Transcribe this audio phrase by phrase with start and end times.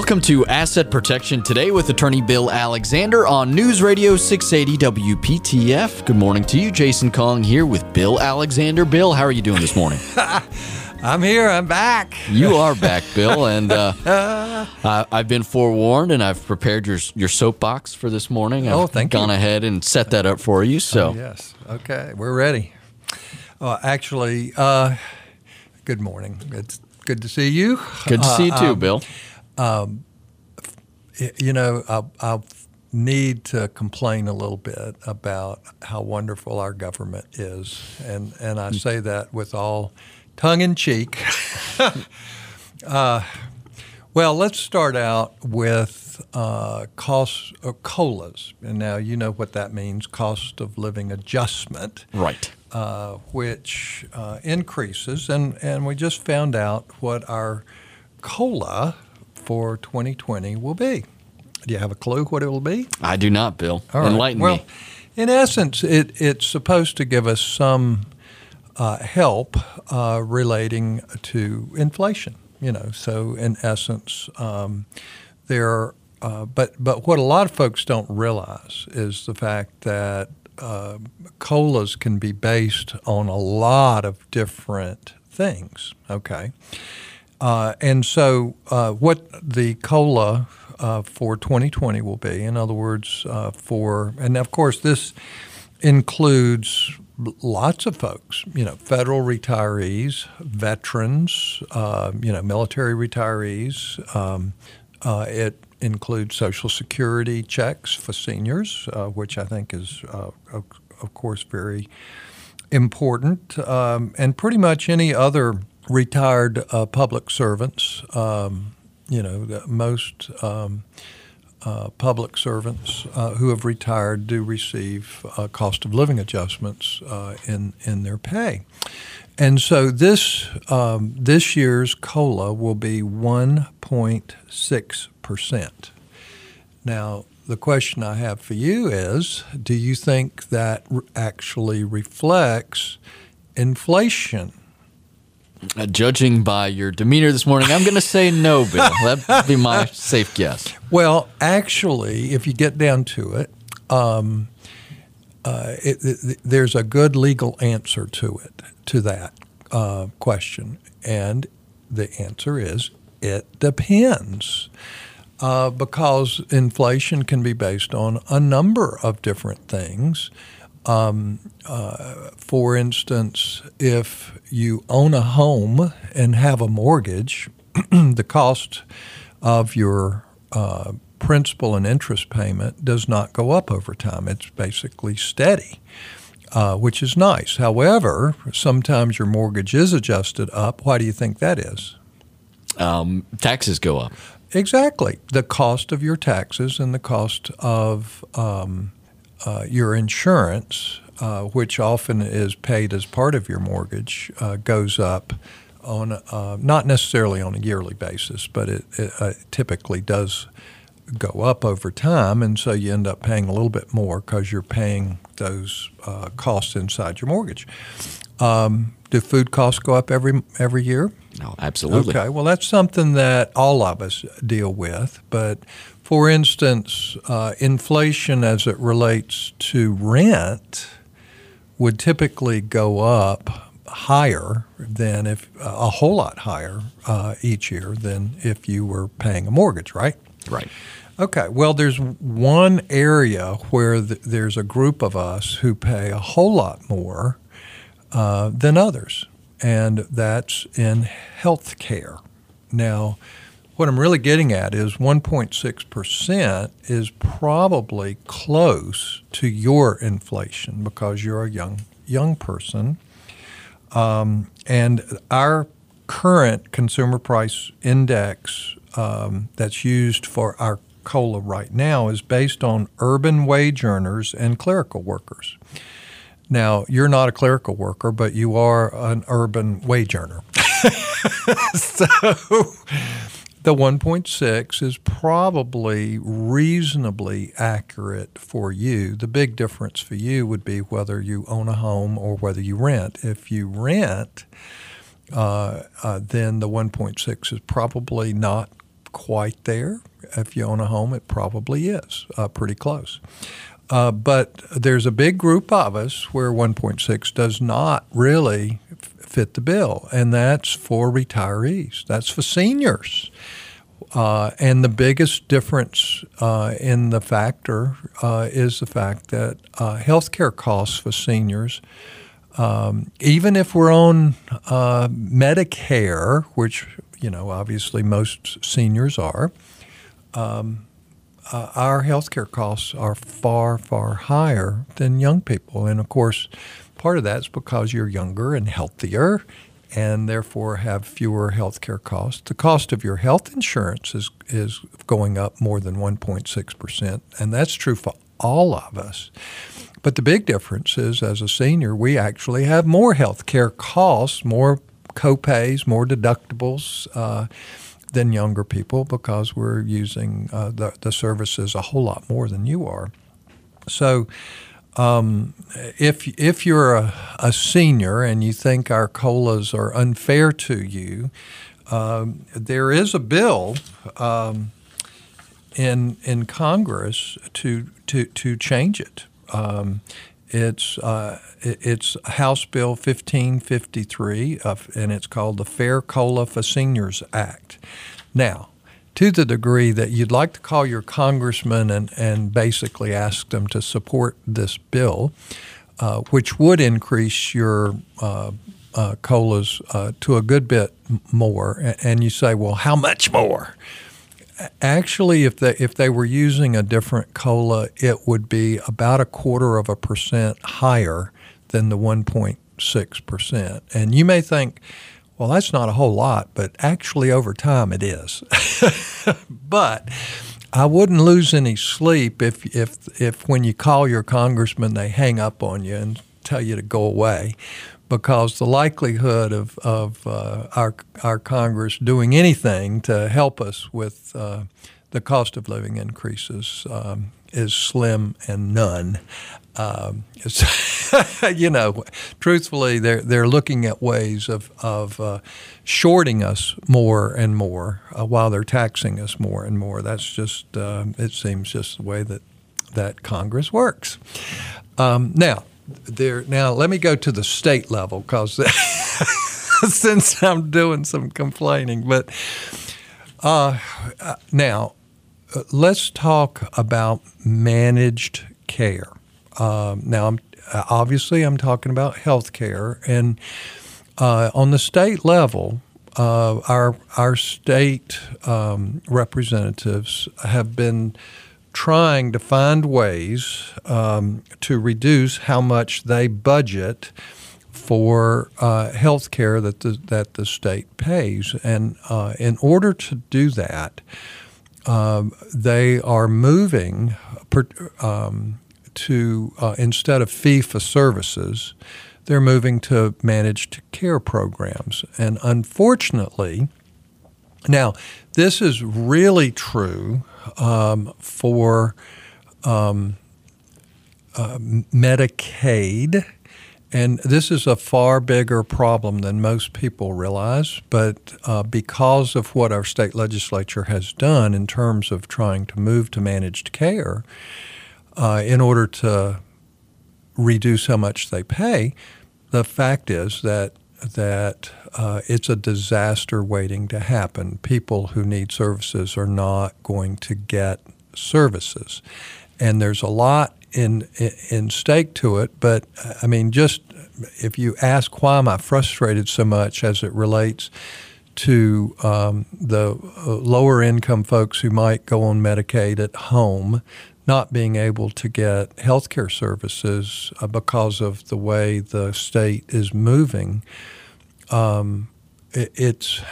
[0.00, 4.78] Welcome to Asset Protection today with attorney Bill Alexander on News Radio 680
[5.14, 6.06] WPTF.
[6.06, 6.70] Good morning to you.
[6.72, 8.86] Jason Kong here with Bill Alexander.
[8.86, 9.98] Bill, how are you doing this morning?
[10.16, 11.46] I'm here.
[11.50, 12.14] I'm back.
[12.30, 13.92] You are back, Bill, and uh,
[14.82, 18.68] I, I've been forewarned, and I've prepared your your soapbox for this morning.
[18.68, 19.34] I've Oh, thank gone you.
[19.34, 20.80] ahead and set that up for you.
[20.80, 21.54] So, Yes.
[21.68, 22.12] Okay.
[22.16, 22.72] We're ready.
[23.60, 24.96] Uh, actually, uh,
[25.84, 26.40] good morning.
[26.52, 27.78] It's good to see you.
[28.06, 29.02] good to see you Uh, too, um, Bill.
[29.58, 32.38] Y- You know, I, I
[32.92, 38.70] need to complain a little bit about how wonderful our government is, and and I
[38.72, 39.92] say that with all
[40.36, 41.22] tongue in cheek.
[42.86, 43.22] uh,
[44.12, 49.72] well, let's start out with uh, cost uh, colas, and now you know what that
[49.72, 52.06] means: cost of living adjustment.
[52.12, 52.50] Right.
[52.72, 57.64] uh, which uh, increases, and, and we just found out what our
[58.20, 58.94] COLA
[59.50, 61.02] for 2020 will be.
[61.66, 62.86] Do you have a clue what it will be?
[63.00, 63.82] I do not, Bill.
[63.92, 64.12] All right.
[64.12, 64.64] Enlighten well, me.
[65.16, 68.02] in essence, it, it's supposed to give us some
[68.76, 69.56] uh, help
[69.92, 72.36] uh, relating to inflation.
[72.60, 74.86] You know, so in essence, um,
[75.48, 75.94] there.
[76.22, 80.28] Uh, but but what a lot of folks don't realize is the fact that
[80.58, 80.98] uh,
[81.40, 85.92] colas can be based on a lot of different things.
[86.08, 86.52] Okay,
[87.40, 93.26] uh, and so uh, what the cola uh, for 2020 will be, in other words,
[93.28, 95.12] uh, for and of course this
[95.80, 96.98] includes
[97.42, 103.98] lots of folks, you know, federal retirees, veterans, uh, you know, military retirees.
[104.14, 104.54] Um,
[105.04, 111.88] it includes Social Security checks for seniors, which I think is, of, of course, very
[112.70, 118.02] important, um, and pretty much any other retired uh, public servants.
[118.16, 118.74] Um,
[119.08, 120.84] you know, most um,
[121.62, 127.36] uh, public servants uh, who have retired do receive uh, cost of living adjustments uh,
[127.46, 128.62] in in their pay,
[129.36, 135.90] and so this um, this year's cola will be 1.6 percent.
[136.82, 142.96] Now, the question I have for you is: Do you think that actually reflects
[143.56, 144.59] inflation?
[145.76, 148.90] Uh, judging by your demeanor this morning, I'm going to say no, Bill.
[149.04, 150.74] That'd be my safe guess.
[150.90, 153.50] Well, actually, if you get down to it,
[153.90, 154.48] um,
[155.44, 159.34] uh, it, it, there's a good legal answer to it, to that
[159.70, 160.78] uh, question.
[161.04, 161.46] And
[161.90, 162.90] the answer is
[163.20, 164.70] it depends.
[165.40, 170.30] Uh, because inflation can be based on a number of different things.
[170.86, 177.50] Um, uh, for instance, if you own a home and have a mortgage,
[177.90, 178.82] the cost
[179.42, 184.26] of your uh, principal and interest payment does not go up over time.
[184.26, 185.80] It's basically steady,
[186.52, 187.56] uh, which is nice.
[187.58, 190.84] However, sometimes your mortgage is adjusted up.
[190.84, 191.96] Why do you think that is?
[192.78, 194.12] Um, taxes go up.
[194.52, 195.18] Exactly.
[195.32, 198.92] The cost of your taxes and the cost of um,
[199.46, 204.98] uh, your insurance, uh, which often is paid as part of your mortgage, uh, goes
[204.98, 205.32] up
[205.82, 210.46] on uh, not necessarily on a yearly basis, but it, it uh, typically does
[211.18, 214.52] go up over time, and so you end up paying a little bit more because
[214.52, 217.66] you're paying those uh, costs inside your mortgage.
[218.38, 221.10] Um, do food costs go up every every year?
[221.38, 222.16] No, absolutely.
[222.16, 225.20] Okay, well, that's something that all of us deal with.
[225.30, 225.60] But
[226.10, 230.88] for instance, uh, inflation as it relates to rent
[231.78, 238.32] would typically go up higher than if a whole lot higher uh, each year than
[238.38, 240.16] if you were paying a mortgage, right?
[240.50, 240.66] Right.
[241.20, 246.18] Okay, well, there's one area where th- there's a group of us who pay a
[246.18, 247.38] whole lot more
[248.10, 249.28] uh, than others,
[249.62, 252.18] and that's in health care.
[252.72, 253.16] Now,
[253.80, 261.44] what I'm really getting at is 1.6% is probably close to your inflation because you're
[261.44, 262.98] a young young person,
[263.92, 265.66] um, and our
[266.08, 272.86] current consumer price index um, that's used for our COLA right now is based on
[272.98, 275.56] urban wage earners and clerical workers.
[276.50, 280.42] Now, you're not a clerical worker, but you are an urban wage earner.
[281.74, 282.04] so
[283.62, 289.14] the 1.6 is probably reasonably accurate for you.
[289.14, 292.76] The big difference for you would be whether you own a home or whether you
[292.76, 293.18] rent.
[293.22, 294.46] If you rent,
[295.32, 298.70] uh, uh, then the 1.6 is probably not
[299.12, 300.00] quite there.
[300.36, 303.20] If you own a home, it probably is uh, pretty close.
[303.90, 308.78] Uh, but there's a big group of us where 1.6 does not really
[309.30, 312.04] fit the bill, and that's for retirees.
[312.06, 313.30] That's for seniors.
[314.12, 319.98] Uh, and the biggest difference uh, in the factor uh, is the fact that uh,
[319.98, 321.80] healthcare costs for seniors,
[322.58, 324.34] um, even if we're on
[324.66, 326.88] uh, Medicare, which
[327.20, 329.52] you know obviously most seniors are,
[330.34, 330.86] um,
[331.52, 335.86] uh, our healthcare costs are far, far higher than young people.
[335.86, 336.48] And of course,
[337.00, 339.42] part of that's because you're younger and healthier
[339.96, 342.42] and therefore have fewer healthcare costs.
[342.44, 347.72] The cost of your health insurance is, is going up more than 1.6%, and that's
[347.72, 349.30] true for all of us.
[350.02, 354.44] But the big difference is as a senior, we actually have more health care costs,
[354.44, 354.80] more
[355.14, 357.08] copays, more deductibles.
[357.14, 357.46] Uh,
[358.12, 362.66] than younger people because we're using uh, the, the services a whole lot more than
[362.66, 363.12] you are.
[363.88, 364.26] So,
[364.96, 365.54] um,
[365.98, 371.30] if if you're a, a, senior and you think our colas are unfair to you,
[371.90, 373.76] um, there is a bill
[374.16, 374.72] um,
[375.76, 379.26] in in Congress to to to change it.
[379.52, 380.00] Um,
[380.48, 384.60] it's uh, it's House Bill 1553,
[384.96, 387.78] and it's called the Fair COLA for Seniors Act.
[388.34, 388.69] Now,
[389.14, 393.66] to the degree that you'd like to call your congressman and, and basically ask them
[393.68, 395.32] to support this bill,
[395.98, 398.52] uh, which would increase your uh,
[398.94, 400.92] uh, colas uh, to a good bit
[401.32, 403.74] more, and you say, well, how much more?
[404.82, 409.24] Actually, if they if they were using a different cola, it would be about a
[409.24, 411.32] quarter of a percent higher
[411.68, 413.82] than the 1.6 percent.
[413.94, 414.80] And you may think,
[415.40, 418.42] well, that's not a whole lot, but actually over time it is.
[419.50, 420.06] but
[420.70, 425.40] I wouldn't lose any sleep if if if when you call your congressman they hang
[425.40, 427.54] up on you and tell you to go away
[428.10, 434.36] because the likelihood of, of uh, our, our Congress doing anything to help us with
[434.36, 434.64] uh,
[435.12, 439.20] the cost of living increases um, is slim and none.
[439.80, 440.24] Um,
[441.54, 442.04] you know,
[442.38, 445.40] truthfully, they're they're looking at ways of of uh,
[445.84, 450.02] shorting us more and more uh, while they're taxing us more and more.
[450.02, 452.42] That's just uh, it seems just the way that
[452.94, 454.18] that Congress works.
[454.98, 458.54] Um, now, there now let me go to the state level because
[459.88, 462.28] since I'm doing some complaining, but
[463.40, 463.78] uh,
[464.52, 464.94] now
[465.54, 469.12] uh, let's talk about managed care.
[469.58, 470.38] Um, now, I'm,
[470.88, 473.40] obviously, I'm talking about health care, and
[474.18, 475.80] uh, on the state level,
[476.16, 481.16] uh, our our state um, representatives have been
[481.72, 487.12] trying to find ways um, to reduce how much they budget
[487.70, 491.54] for uh, health care that the, that the state pays.
[491.62, 494.00] And uh, in order to do that,
[494.86, 497.14] um, they are moving
[497.50, 497.66] per,
[498.00, 498.58] um,
[499.06, 501.74] to, uh, instead of fee for services,
[502.26, 505.04] they're moving to managed care programs.
[505.18, 506.68] And unfortunately,
[507.68, 507.94] now,
[508.34, 510.22] this is really true
[510.56, 511.94] um, for
[512.64, 513.16] um,
[514.36, 516.24] uh, Medicaid.
[516.92, 520.80] And this is a far bigger problem than most people realize.
[520.90, 525.78] But uh, because of what our state legislature has done in terms of trying to
[525.78, 527.22] move to managed care,
[528.16, 529.40] uh, in order to
[530.36, 531.94] reduce how much they pay,
[532.50, 533.74] the fact is that
[534.14, 537.58] that uh, it's a disaster waiting to happen.
[537.58, 540.80] People who need services are not going to get
[541.14, 542.00] services,
[542.58, 544.08] and there's a lot in
[544.50, 545.60] in stake to it.
[545.60, 545.84] But
[546.22, 546.82] I mean, just
[547.38, 550.70] if you ask why am I frustrated so much as it relates
[551.36, 556.82] to um, the uh, lower income folks who might go on Medicaid at home,
[557.34, 562.64] not being able to get health care services uh, because of the way the state
[562.68, 563.62] is moving
[564.50, 565.08] um,
[565.52, 566.22] it, it's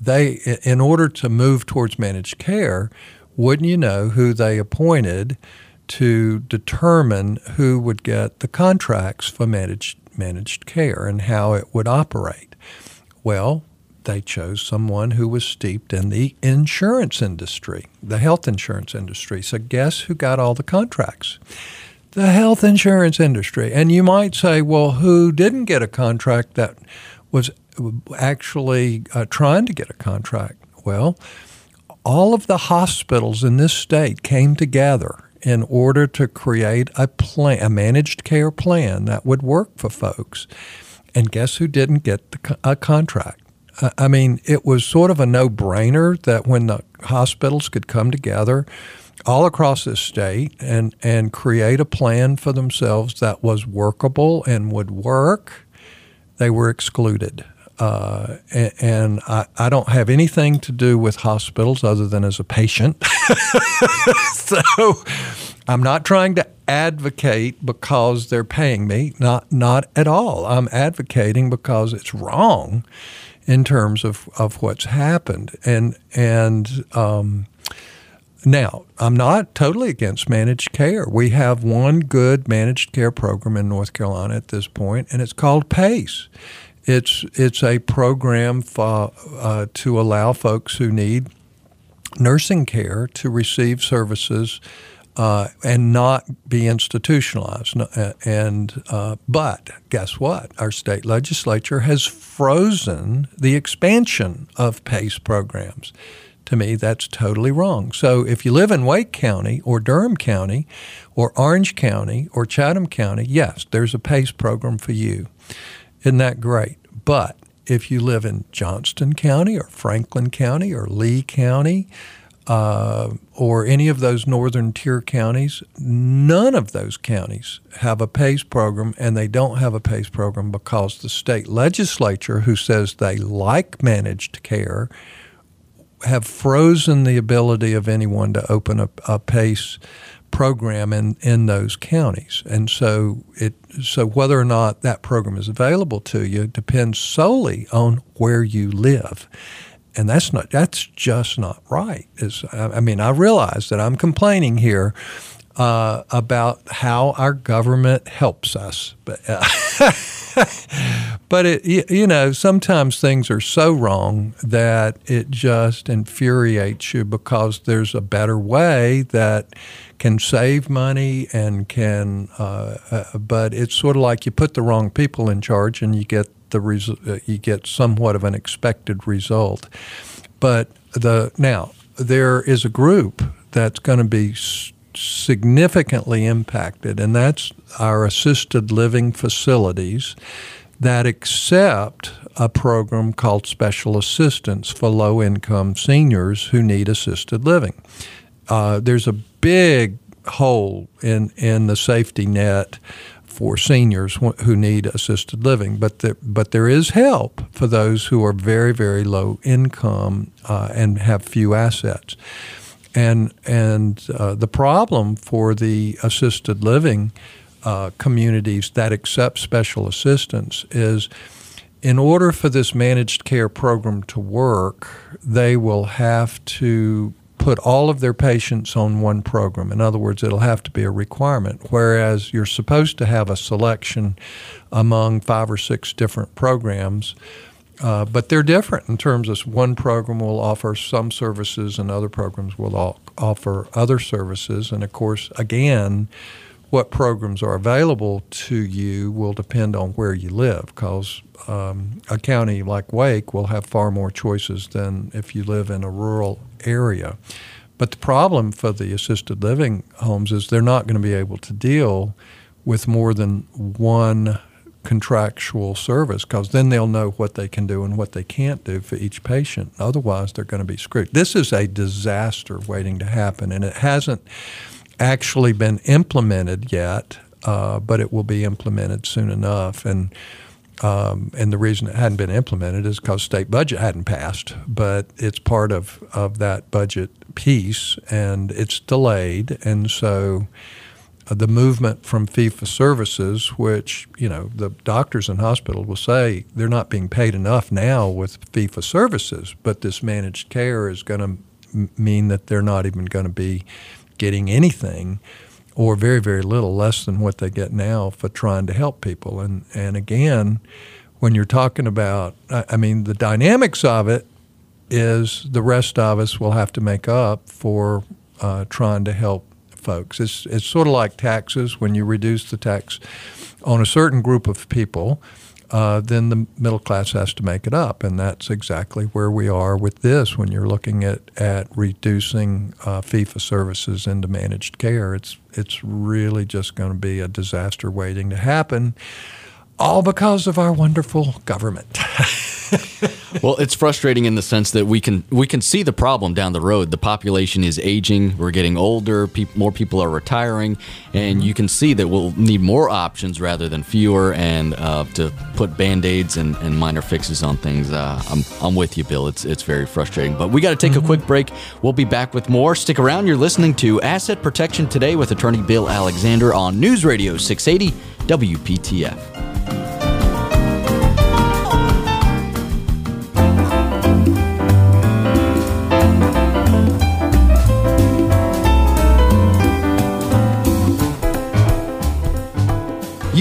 [0.00, 2.90] they in order to move towards managed care,
[3.36, 5.38] wouldn't you know who they appointed
[5.88, 11.88] to determine who would get the contracts for managed managed care and how it would
[11.88, 12.54] operate?
[13.22, 13.64] Well,
[14.04, 19.42] they chose someone who was steeped in the insurance industry, the health insurance industry.
[19.42, 21.38] So guess who got all the contracts?
[22.12, 23.72] The health insurance industry.
[23.72, 26.76] And you might say, well, who didn't get a contract that
[27.30, 27.50] was
[28.18, 30.56] actually uh, trying to get a contract.
[30.84, 31.18] Well,
[32.04, 37.62] all of the hospitals in this state came together in order to create a plan,
[37.62, 40.46] a managed care plan that would work for folks.
[41.14, 43.39] And guess who didn't get the, a contract?
[43.96, 48.66] I mean, it was sort of a no-brainer that when the hospitals could come together
[49.26, 54.72] all across this state and and create a plan for themselves that was workable and
[54.72, 55.66] would work,
[56.38, 57.44] they were excluded.
[57.78, 62.38] Uh, and, and I, I, don't have anything to do with hospitals other than as
[62.38, 63.02] a patient.
[64.34, 64.60] so
[65.66, 69.14] I'm not trying to advocate because they're paying me.
[69.18, 70.44] Not not at all.
[70.44, 72.84] I'm advocating because it's wrong
[73.50, 75.56] in terms of, of what's happened.
[75.64, 77.46] And and um,
[78.44, 81.04] now, I'm not totally against managed care.
[81.08, 85.32] We have one good managed care program in North Carolina at this point, and it's
[85.32, 86.28] called PACE.
[86.84, 91.26] It's it's a program for, uh, to allow folks who need
[92.20, 94.60] nursing care to receive services
[95.20, 97.78] uh, and not be institutionalized.
[97.78, 100.50] Uh, and uh, but guess what?
[100.58, 105.92] Our state legislature has frozen the expansion of PACE programs.
[106.46, 107.92] To me, that's totally wrong.
[107.92, 110.66] So if you live in Wake County or Durham County
[111.14, 115.26] or Orange County or Chatham County, yes, there's a PACE program for you.
[116.00, 116.78] Isn't that great?
[117.04, 117.36] But
[117.66, 121.88] if you live in Johnston County or Franklin County or Lee County
[122.50, 128.42] uh, or any of those northern tier counties, none of those counties have a PACE
[128.42, 133.18] program, and they don't have a PACE program because the state legislature, who says they
[133.18, 134.88] like managed care,
[136.02, 139.78] have frozen the ability of anyone to open a, a PACE
[140.32, 142.42] program in, in those counties.
[142.46, 147.68] And so it so whether or not that program is available to you depends solely
[147.72, 149.28] on where you live.
[149.96, 152.06] And that's not that's just not right.
[152.16, 154.94] Is I mean I realize that I'm complaining here
[155.56, 159.44] uh, about how our government helps us, but uh,
[161.28, 167.60] but it, you know, sometimes things are so wrong that it just infuriates you because
[167.60, 169.54] there's a better way that
[169.98, 174.62] can save money and can, uh, uh, but it's sort of like you put the
[174.62, 178.34] wrong people in charge and you get the res- uh, you get somewhat of an
[178.34, 179.68] expected result.
[180.38, 184.34] But the now there is a group that's going to be
[184.94, 190.16] significantly impacted, and that's our assisted living facilities
[190.80, 197.74] that accept a program called Special Assistance for low income seniors who need assisted living.
[198.48, 202.78] Uh, there's a big hole in, in the safety net
[203.40, 208.22] for seniors who need assisted living, but there, but there is help for those who
[208.22, 212.18] are very, very low income uh, and have few assets.
[212.94, 217.12] And and uh, the problem for the assisted living
[217.64, 221.08] uh, communities that accept special assistance is
[221.80, 224.86] in order for this managed care program to work,
[225.24, 229.72] they will have to put all of their patients on one program.
[229.72, 233.36] In other words, it'll have to be a requirement, whereas you're supposed to have a
[233.36, 234.14] selection
[234.70, 237.14] among five or six different programs.
[237.82, 242.10] Uh, but they're different in terms of one program will offer some services and other
[242.10, 244.70] programs will offer other services.
[244.70, 246.08] And of course, again,
[246.68, 252.18] what programs are available to you will depend on where you live because um, a
[252.18, 256.40] county like Wake will have far more choices than if you live in a rural
[256.64, 257.16] area.
[257.78, 261.38] But the problem for the assisted living homes is they're not going to be able
[261.38, 262.14] to deal
[262.64, 264.38] with more than one
[264.82, 268.80] contractual service because then they'll know what they can do and what they can't do
[268.80, 269.72] for each patient.
[269.78, 271.12] Otherwise, they're going to be screwed.
[271.12, 274.22] This is a disaster waiting to happen, and it hasn't
[274.98, 279.84] actually been implemented yet, uh, but it will be implemented soon enough.
[279.84, 280.14] And
[280.80, 285.06] um, and the reason it hadn't been implemented is because state budget hadn't passed, but
[285.16, 290.48] it's part of, of that budget piece, and it's delayed, and so
[291.30, 296.44] uh, the movement from for services, which you know the doctors in hospital will say
[296.54, 301.20] they're not being paid enough now with for services, but this managed care is going
[301.20, 301.38] to
[301.74, 303.64] m- mean that they're not even going to be
[304.18, 305.20] getting anything
[305.80, 309.40] or very, very little, less than what they get now for trying to help people.
[309.40, 310.60] And, and again,
[311.20, 314.26] when you're talking about, I mean, the dynamics of it
[314.90, 318.04] is the rest of us will have to make up for
[318.42, 320.20] uh, trying to help folks.
[320.20, 323.00] It's, it's sort of like taxes when you reduce the tax
[323.64, 325.22] on a certain group of people.
[325.70, 328.02] Uh, then the middle class has to make it up.
[328.02, 333.02] And that's exactly where we are with this when you're looking at, at reducing uh,
[333.02, 335.14] for services into managed care.
[335.14, 338.94] It's, it's really just going to be a disaster waiting to happen,
[339.78, 341.98] all because of our wonderful government.
[343.42, 346.52] well, it's frustrating in the sense that we can we can see the problem down
[346.52, 346.90] the road.
[346.90, 348.36] The population is aging.
[348.36, 349.26] We're getting older.
[349.26, 350.76] Pe- more people are retiring,
[351.12, 351.46] and mm-hmm.
[351.46, 354.32] you can see that we'll need more options rather than fewer.
[354.34, 358.74] And uh, to put band aids and, and, minor fixes on things, uh, I'm I'm
[358.74, 359.26] with you, Bill.
[359.28, 360.36] It's it's very frustrating.
[360.36, 361.04] But we got to take mm-hmm.
[361.04, 361.50] a quick break.
[361.82, 362.74] We'll be back with more.
[362.74, 363.26] Stick around.
[363.26, 367.96] You're listening to Asset Protection Today with Attorney Bill Alexander on News Radio 680
[368.26, 369.49] WPTF.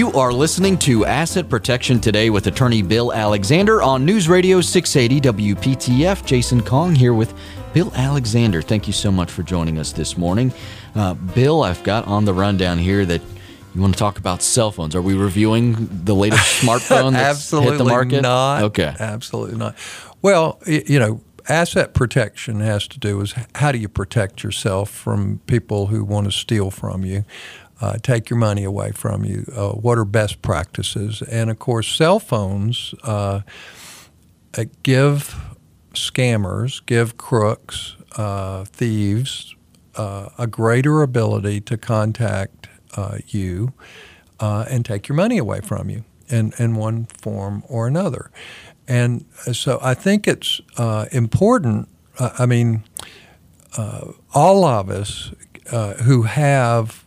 [0.09, 5.53] You are listening to Asset Protection Today with attorney Bill Alexander on News Radio 680
[5.53, 6.25] WPTF.
[6.25, 7.31] Jason Kong here with
[7.75, 8.63] Bill Alexander.
[8.63, 10.51] Thank you so much for joining us this morning.
[10.95, 13.21] Uh, Bill, I've got on the rundown here that
[13.75, 14.95] you want to talk about cell phones.
[14.95, 15.75] Are we reviewing
[16.05, 18.21] the latest smartphone that's Absolutely hit the market?
[18.23, 18.63] not.
[18.63, 18.95] Okay.
[18.99, 19.75] Absolutely not.
[20.23, 25.39] Well, you know, asset protection has to do is how do you protect yourself from
[25.45, 27.25] people who want to steal from you
[27.81, 29.45] uh, take your money away from you.
[29.55, 31.21] Uh, what are best practices?
[31.23, 33.41] And of course, cell phones uh,
[34.57, 35.39] uh give
[35.93, 39.55] scammers, give crooks, uh, thieves
[39.95, 42.67] uh, a greater ability to contact
[43.27, 43.71] you
[44.39, 48.29] and take your money away from you in, in one form or another.
[48.87, 50.59] And so I think it's
[51.13, 51.87] important.
[52.19, 52.83] I mean,
[54.33, 55.31] all of us
[56.03, 57.05] who have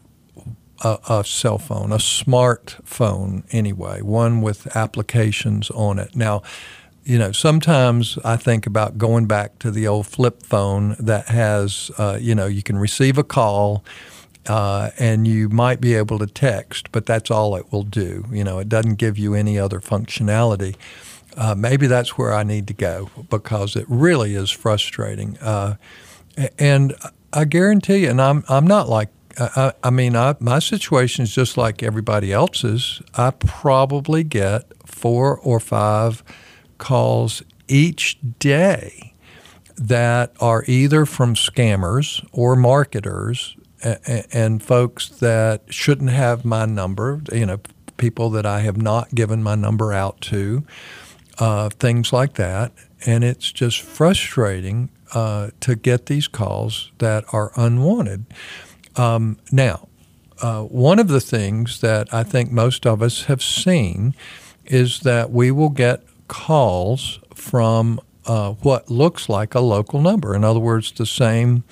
[0.82, 6.14] a, a cell phone, a smartphone anyway, one with applications on it.
[6.14, 6.42] Now,
[7.04, 11.90] you know, sometimes I think about going back to the old flip phone that has,
[11.98, 13.84] uh, you know, you can receive a call
[14.46, 18.24] uh, and you might be able to text, but that's all it will do.
[18.30, 20.76] You know, it doesn't give you any other functionality.
[21.36, 25.38] Uh, maybe that's where I need to go because it really is frustrating.
[25.38, 25.76] Uh,
[26.58, 26.94] and
[27.32, 31.34] I guarantee you, and I'm I'm not like I, I mean, I, my situation is
[31.34, 33.00] just like everybody else's.
[33.14, 36.22] I probably get four or five
[36.78, 39.14] calls each day
[39.76, 47.22] that are either from scammers or marketers and, and folks that shouldn't have my number,
[47.32, 47.60] you know,
[47.96, 50.64] people that I have not given my number out to,
[51.38, 52.72] uh, things like that.
[53.06, 58.26] And it's just frustrating uh, to get these calls that are unwanted.
[58.96, 59.88] Um, now,
[60.40, 64.14] uh, one of the things that I think most of us have seen
[64.64, 70.34] is that we will get calls from uh, what looks like a local number.
[70.34, 71.64] In other words, the same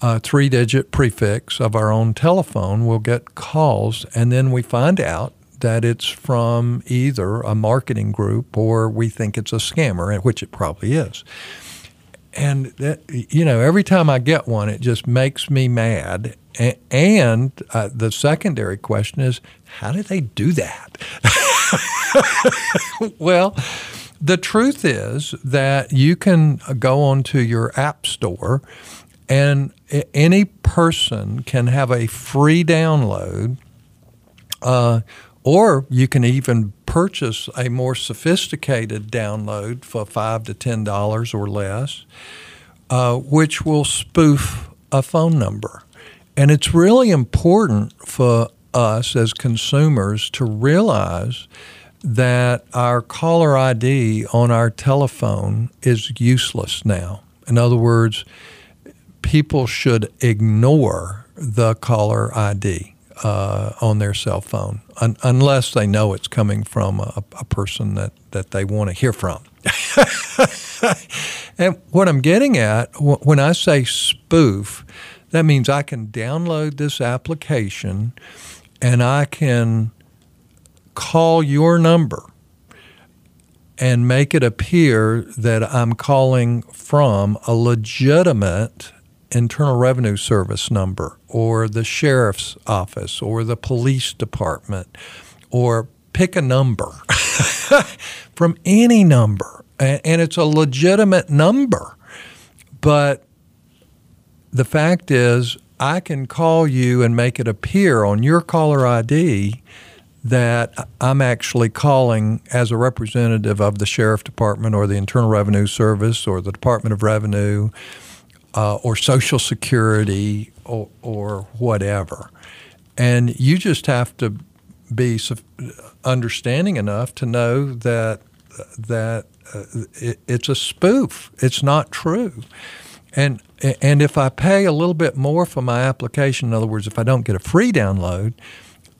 [0.00, 5.00] uh, three digit prefix of our own telephone will get calls, and then we find
[5.00, 10.42] out that it's from either a marketing group or we think it's a scammer, which
[10.42, 11.22] it probably is
[12.34, 16.36] and that, you know every time I get one, it just makes me mad.
[16.58, 19.40] And, uh, the secondary question is,
[19.78, 20.98] how do they do that?
[23.18, 23.56] well,
[24.20, 28.62] the truth is that you can go onto your app store,
[29.28, 29.72] and
[30.12, 33.56] any person can have a free download.
[34.60, 35.00] Uh,
[35.42, 41.48] or you can even purchase a more sophisticated download for five to ten dollars or
[41.48, 42.04] less,
[42.90, 45.82] uh, which will spoof a phone number.
[46.40, 51.46] And it's really important for us as consumers to realize
[52.02, 57.24] that our caller ID on our telephone is useless now.
[57.46, 58.24] In other words,
[59.20, 66.14] people should ignore the caller ID uh, on their cell phone, un- unless they know
[66.14, 69.42] it's coming from a, a person that, that they want to hear from.
[71.58, 74.86] and what I'm getting at when I say spoof,
[75.30, 78.12] that means I can download this application
[78.82, 79.92] and I can
[80.94, 82.24] call your number
[83.78, 88.92] and make it appear that I'm calling from a legitimate
[89.32, 94.98] Internal Revenue Service number or the sheriff's office or the police department
[95.50, 96.90] or pick a number
[98.34, 99.64] from any number.
[99.78, 101.96] And it's a legitimate number.
[102.80, 103.24] But
[104.52, 109.62] the fact is, I can call you and make it appear on your caller ID
[110.22, 115.66] that I'm actually calling as a representative of the sheriff department or the Internal Revenue
[115.66, 117.70] Service or the Department of Revenue
[118.54, 122.30] uh, or Social Security or, or whatever.
[122.98, 124.36] And you just have to
[124.94, 125.18] be
[126.04, 128.20] understanding enough to know that
[128.76, 129.62] that uh,
[129.94, 131.30] it, it's a spoof.
[131.38, 132.42] It's not true.
[133.16, 133.42] And
[133.82, 136.98] and if I pay a little bit more for my application, in other words, if
[136.98, 138.34] I don't get a free download,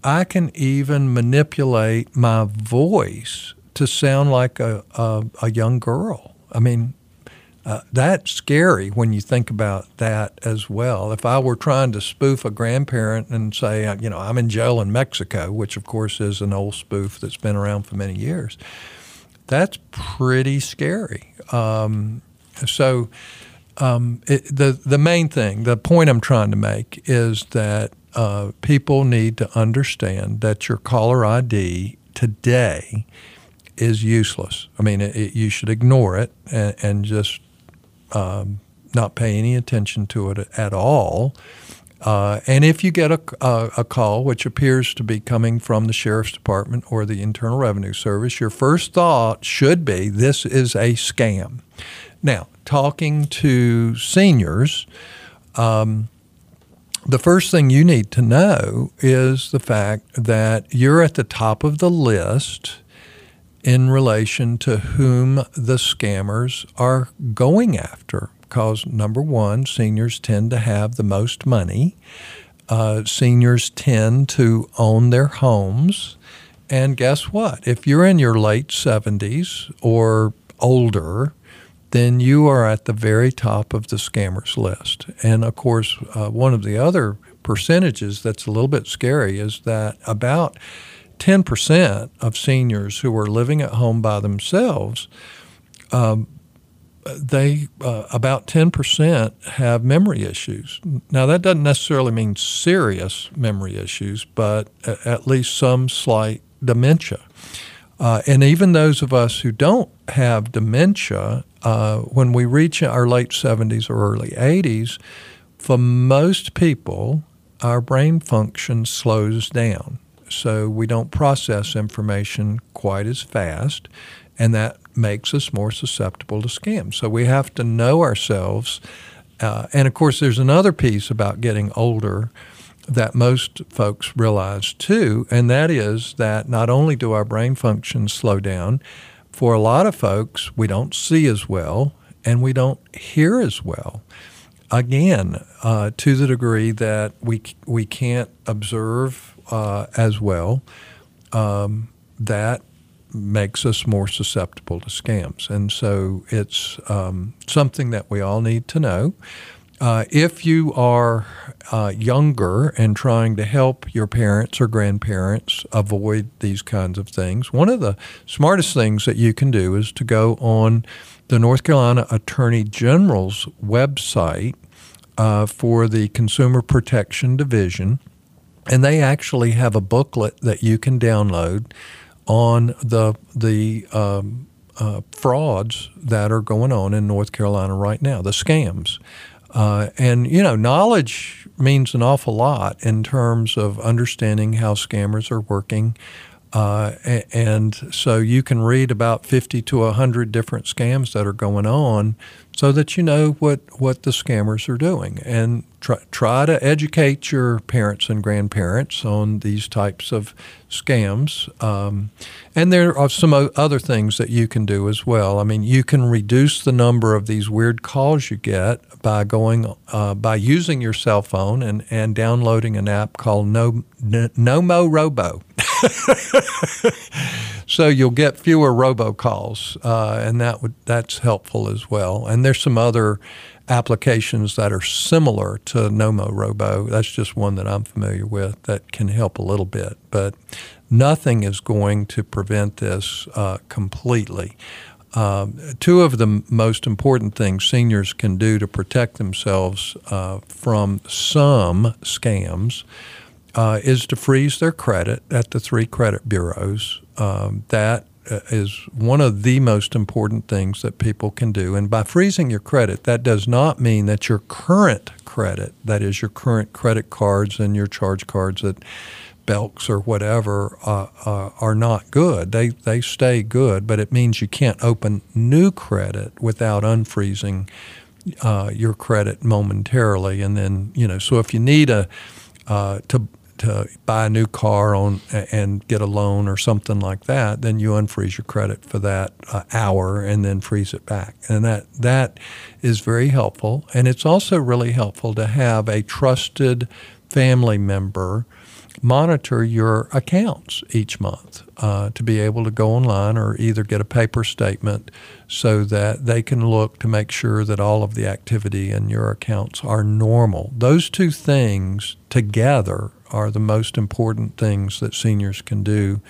[0.03, 6.35] I can even manipulate my voice to sound like a, a, a young girl.
[6.53, 6.95] I mean,
[7.65, 11.13] uh, that's scary when you think about that as well.
[11.13, 14.49] If I were trying to spoof a grandparent and say, uh, you know, I'm in
[14.49, 18.15] jail in Mexico, which of course is an old spoof that's been around for many
[18.15, 18.57] years,
[19.47, 21.35] that's pretty scary.
[21.53, 22.23] Um,
[22.67, 23.09] so,
[23.81, 28.53] um, it, the the main thing, the point I'm trying to make is that uh,
[28.61, 33.07] people need to understand that your caller ID today
[33.77, 34.69] is useless.
[34.79, 37.41] I mean, it, it, you should ignore it and, and just
[38.13, 38.61] um,
[38.95, 41.35] not pay any attention to it at all.
[42.01, 45.85] Uh, and if you get a, a, a, call which appears to be coming from
[45.85, 50.75] the sheriff's department or the Internal Revenue Service, your first thought should be this is
[50.75, 51.61] a scam.
[52.23, 54.87] Now, talking to seniors,
[55.55, 56.09] um,
[57.07, 61.65] the first thing you need to know is the fact that you're at the top
[61.65, 62.81] of the list
[63.65, 68.31] in relation to whom the scammers are going after.
[68.43, 71.97] Because, number one, seniors tend to have the most money.
[72.69, 76.17] Uh, seniors tend to own their homes.
[76.69, 77.67] And guess what?
[77.67, 81.33] If you're in your late 70s or older,
[81.91, 85.07] then you are at the very top of the scammers list.
[85.23, 89.61] And of course, uh, one of the other percentages that's a little bit scary is
[89.65, 90.57] that about
[91.19, 95.09] 10% of seniors who are living at home by themselves,
[95.93, 96.29] um,
[97.05, 100.81] they uh, about 10% have memory issues.
[101.11, 104.69] Now, that doesn't necessarily mean serious memory issues, but
[105.05, 107.21] at least some slight dementia.
[107.99, 113.07] Uh, and even those of us who don't have dementia, uh, when we reach our
[113.07, 114.99] late 70s or early 80s,
[115.59, 117.23] for most people,
[117.63, 119.99] our brain function slows down
[120.31, 123.89] so we don't process information quite as fast,
[124.39, 126.95] and that makes us more susceptible to scams.
[126.95, 128.81] So we have to know ourselves.
[129.41, 132.31] Uh, and of course, there's another piece about getting older
[132.89, 138.13] that most folks realize too, and that is that not only do our brain functions
[138.13, 138.81] slow down,
[139.33, 143.65] for a lot of folks, we don't see as well and we don't hear as
[143.65, 144.03] well
[144.71, 150.63] again, uh, to the degree that we we can't observe uh, as well,
[151.33, 151.89] um,
[152.19, 152.63] that
[153.13, 155.51] makes us more susceptible to scams.
[155.51, 159.15] And so it's um, something that we all need to know.
[159.81, 161.27] Uh, if you are
[161.71, 167.53] uh, younger and trying to help your parents or grandparents avoid these kinds of things,
[167.53, 167.97] one of the
[168.27, 170.85] smartest things that you can do is to go on
[171.29, 174.55] the North Carolina Attorney General's website
[175.17, 178.01] uh, for the Consumer Protection Division,
[178.71, 181.73] and they actually have a booklet that you can download
[182.27, 184.47] on the the um,
[184.79, 188.99] uh, frauds that are going on in North Carolina right now, the scams.
[189.53, 195.31] Uh, and you know, knowledge means an awful lot in terms of understanding how scammers
[195.31, 195.97] are working,
[196.53, 196.93] uh,
[197.33, 202.17] and so you can read about 50 to 100 different scams that are going on
[202.57, 205.21] so that you know what, what the scammers are doing.
[205.25, 210.35] And try, try to educate your parents and grandparents on these types of
[210.71, 211.49] scams.
[211.63, 212.11] Um,
[212.55, 215.39] and there are some other things that you can do as well.
[215.39, 219.75] I mean, you can reduce the number of these weird calls you get by going
[219.89, 225.43] uh, by using your cell phone and, and downloading an app called No Nomorobo.
[227.67, 232.27] so you'll get fewer robocalls, uh, and that would that's helpful as well.
[232.27, 233.19] And there's some other
[233.71, 236.91] applications that are similar to Nomorobo.
[236.91, 240.35] That's just one that I'm familiar with that can help a little bit, but
[240.91, 244.57] nothing is going to prevent this uh, completely.
[245.15, 251.01] Um, two of the most important things seniors can do to protect themselves uh, from
[251.09, 252.85] some scams
[253.55, 257.01] uh, is to freeze their credit at the three credit bureaus.
[257.17, 261.75] Um, that uh, is one of the most important things that people can do.
[261.75, 266.21] And by freezing your credit, that does not mean that your current credit, that is
[266.21, 268.85] your current credit cards and your charge cards that
[269.47, 272.53] Belks or whatever uh, uh, are not good.
[272.53, 277.69] They they stay good, but it means you can't open new credit without unfreezing
[278.43, 280.41] uh, your credit momentarily.
[280.43, 282.07] And then you know, so if you need a
[282.69, 283.27] uh, to
[283.61, 287.79] to buy a new car on and get a loan or something like that, then
[287.79, 291.37] you unfreeze your credit for that uh, hour and then freeze it back.
[291.49, 292.41] And that that
[292.81, 293.87] is very helpful.
[293.93, 296.89] And it's also really helpful to have a trusted
[297.29, 298.47] family member
[299.03, 304.01] monitor your accounts each month uh, to be able to go online or either get
[304.01, 305.11] a paper statement
[305.47, 309.31] so that they can look to make sure that all of the activity in your
[309.31, 310.73] accounts are normal.
[310.77, 316.21] Those two things together are the most important things that seniors can do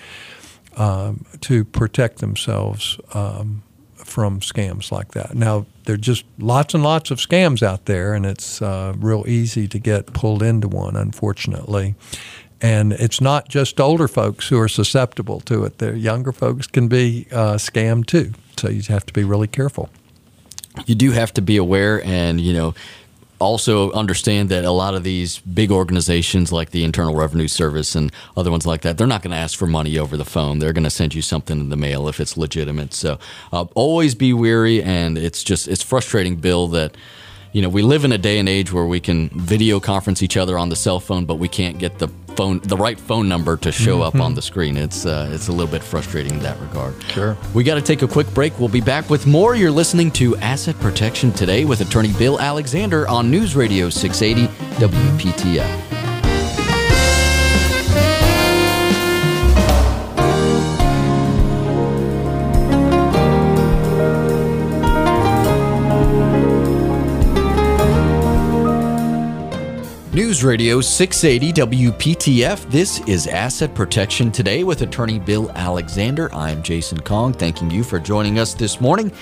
[0.77, 3.63] um, to protect themselves um,
[3.95, 5.35] from scams like that.
[5.35, 9.23] Now, there are just lots and lots of scams out there, and it's uh, real
[9.27, 11.95] easy to get pulled into one, unfortunately.
[12.61, 15.79] And it's not just older folks who are susceptible to it.
[15.79, 18.33] The younger folks can be uh, scammed too.
[18.57, 19.89] So you have to be really careful.
[20.85, 22.73] You do have to be aware, and you know,
[23.41, 28.11] also understand that a lot of these big organizations like the Internal Revenue Service and
[28.37, 30.59] other ones like that, they're not going to ask for money over the phone.
[30.59, 32.93] They're going to send you something in the mail if it's legitimate.
[32.93, 33.19] So
[33.51, 36.95] uh, always be wary, and it's just it's frustrating, Bill, that
[37.51, 40.37] you know we live in a day and age where we can video conference each
[40.37, 43.57] other on the cell phone, but we can't get the phone the right phone number
[43.57, 44.17] to show mm-hmm.
[44.17, 44.77] up on the screen.
[44.77, 47.01] It's uh, it's a little bit frustrating in that regard.
[47.03, 47.37] Sure.
[47.53, 48.57] We got to take a quick break.
[48.59, 49.55] We'll be back with more.
[49.55, 54.47] You're listening to Asset Protection today with attorney Bill Alexander on News Radio 680
[54.83, 55.90] WPTF.
[70.13, 71.53] News Radio 680
[71.87, 72.69] WPTF.
[72.69, 76.29] This is Asset Protection Today with attorney Bill Alexander.
[76.35, 79.13] I'm Jason Kong, thanking you for joining us this morning.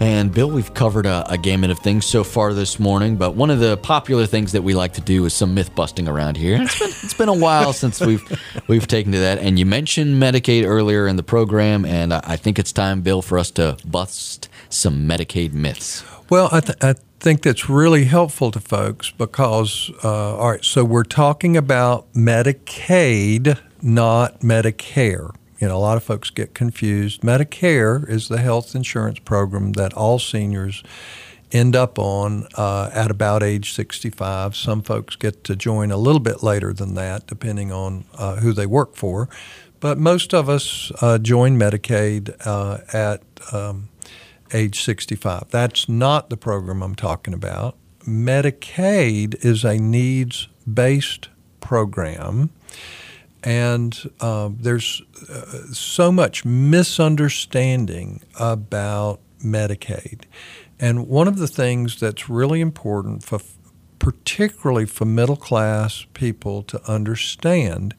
[0.00, 3.48] And Bill, we've covered a, a, gamut of things so far this morning, but one
[3.48, 6.60] of the popular things that we like to do is some myth busting around here.
[6.60, 8.22] It's been, it's been a while since we've
[8.68, 9.38] we've taken to that.
[9.38, 13.38] And you mentioned Medicaid earlier in the program, and I think it's time, Bill, for
[13.38, 16.04] us to bust some Medicaid myths.
[16.28, 16.94] Well, I, th- I
[17.24, 23.58] think that's really helpful to folks because, uh, all right, so we're talking about Medicaid,
[23.80, 25.34] not Medicare.
[25.58, 27.22] You know, a lot of folks get confused.
[27.22, 30.82] Medicare is the health insurance program that all seniors
[31.50, 34.54] end up on uh, at about age 65.
[34.54, 38.52] Some folks get to join a little bit later than that, depending on uh, who
[38.52, 39.30] they work for.
[39.80, 43.88] But most of us uh, join Medicaid uh, at um,
[44.54, 45.50] age 65.
[45.50, 47.76] That's not the program I'm talking about.
[48.06, 51.28] Medicaid is a needs based
[51.60, 52.50] program,
[53.42, 60.22] and uh, there's uh, so much misunderstanding about Medicaid.
[60.78, 63.40] And one of the things that's really important for
[63.98, 67.94] particularly for middle class people to understand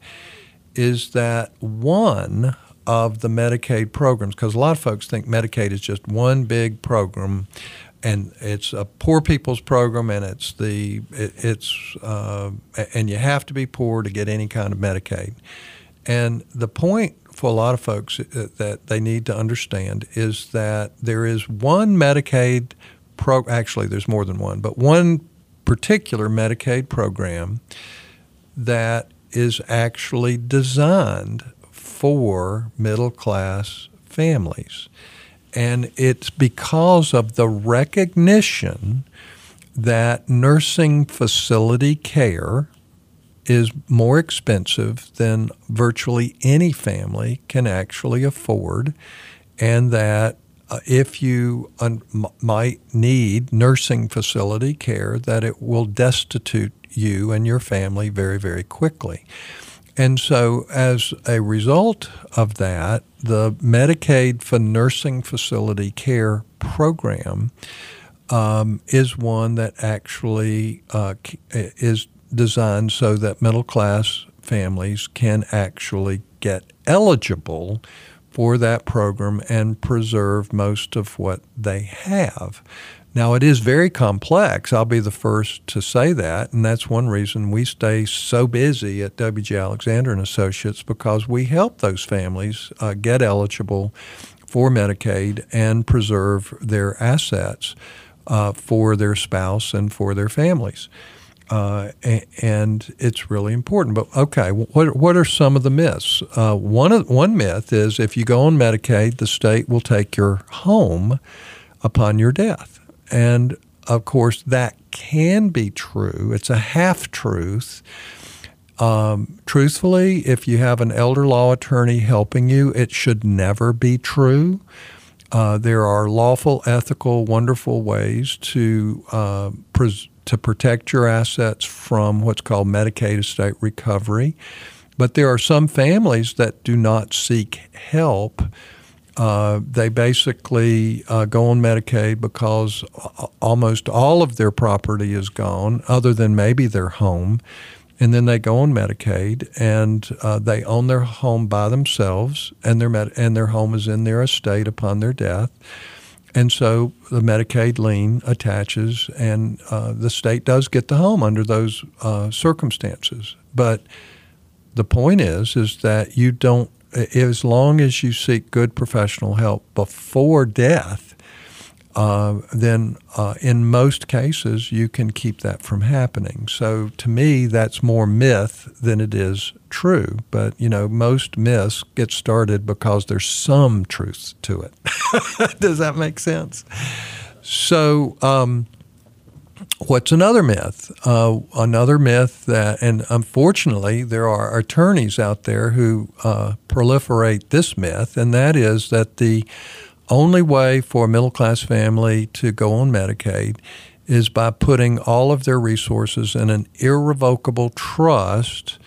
[0.76, 2.54] is that one
[2.86, 6.82] of the Medicaid programs because a lot of folks think Medicaid is just one big
[6.82, 7.48] program
[8.02, 12.50] and it's a poor people's program and it's the it, it's uh,
[12.94, 15.34] and you have to be poor to get any kind of Medicaid.
[16.06, 20.50] And the point for a lot of folks uh, that they need to understand is
[20.52, 22.72] that there is one Medicaid
[23.16, 25.28] pro actually there's more than one, but one
[25.64, 27.60] particular Medicaid program
[28.56, 31.42] that is actually designed
[31.96, 34.88] for middle class families.
[35.54, 39.04] And it's because of the recognition
[39.74, 42.68] that nursing facility care
[43.46, 48.92] is more expensive than virtually any family can actually afford,
[49.58, 50.36] and that
[50.68, 52.02] uh, if you un-
[52.42, 58.64] might need nursing facility care, that it will destitute you and your family very, very
[58.64, 59.24] quickly.
[59.98, 67.50] And so, as a result of that, the Medicaid for Nursing Facility Care program
[68.28, 71.14] um, is one that actually uh,
[71.50, 77.82] is designed so that middle class families can actually get eligible
[78.30, 82.62] for that program and preserve most of what they have.
[83.16, 84.72] Now, it is very complex.
[84.74, 86.52] I'll be the first to say that.
[86.52, 89.56] And that's one reason we stay so busy at W.J.
[89.56, 93.94] Alexander and Associates because we help those families uh, get eligible
[94.46, 97.74] for Medicaid and preserve their assets
[98.28, 100.88] uh, for their spouse and for their families.
[101.50, 101.92] uh,
[102.42, 103.94] and it's really important.
[103.94, 106.22] But okay, what what are some of the myths?
[106.36, 110.16] Uh, one of, one myth is if you go on Medicaid, the state will take
[110.16, 111.20] your home
[111.82, 112.75] upon your death,
[113.10, 116.32] and of course that can be true.
[116.34, 117.82] It's a half truth.
[118.78, 123.96] Um, truthfully, if you have an elder law attorney helping you, it should never be
[123.96, 124.60] true.
[125.32, 132.20] Uh, there are lawful, ethical, wonderful ways to uh, pres- to protect your assets from
[132.20, 134.36] what's called Medicaid estate recovery.
[134.98, 138.42] But there are some families that do not seek help.
[139.16, 142.84] Uh, they basically uh, go on Medicaid because
[143.40, 147.40] almost all of their property is gone, other than maybe their home.
[147.98, 152.78] And then they go on Medicaid and uh, they own their home by themselves, and
[152.78, 155.50] their, med- and their home is in their estate upon their death.
[156.34, 161.42] And so the Medicaid lien attaches, and uh, the state does get the home under
[161.42, 163.34] those uh, circumstances.
[163.54, 163.80] But
[164.74, 166.68] the point is, is that you don't,
[167.14, 171.14] as long as you seek good professional help before death,
[171.94, 176.46] uh, then uh, in most cases you can keep that from happening.
[176.48, 180.18] So to me, that's more myth than it is true.
[180.30, 184.74] But you know, most myths get started because there's some truth to it.
[185.60, 186.64] Does that make sense?
[187.42, 188.16] So.
[188.22, 188.66] Um,
[189.78, 190.90] what's another myth?
[191.04, 197.76] Uh, another myth that, and unfortunately, there are attorneys out there who uh, proliferate this
[197.76, 199.44] myth, and that is that the
[200.08, 203.58] only way for a middle class family to go on Medicaid
[204.06, 208.78] is by putting all of their resources in an irrevocable trust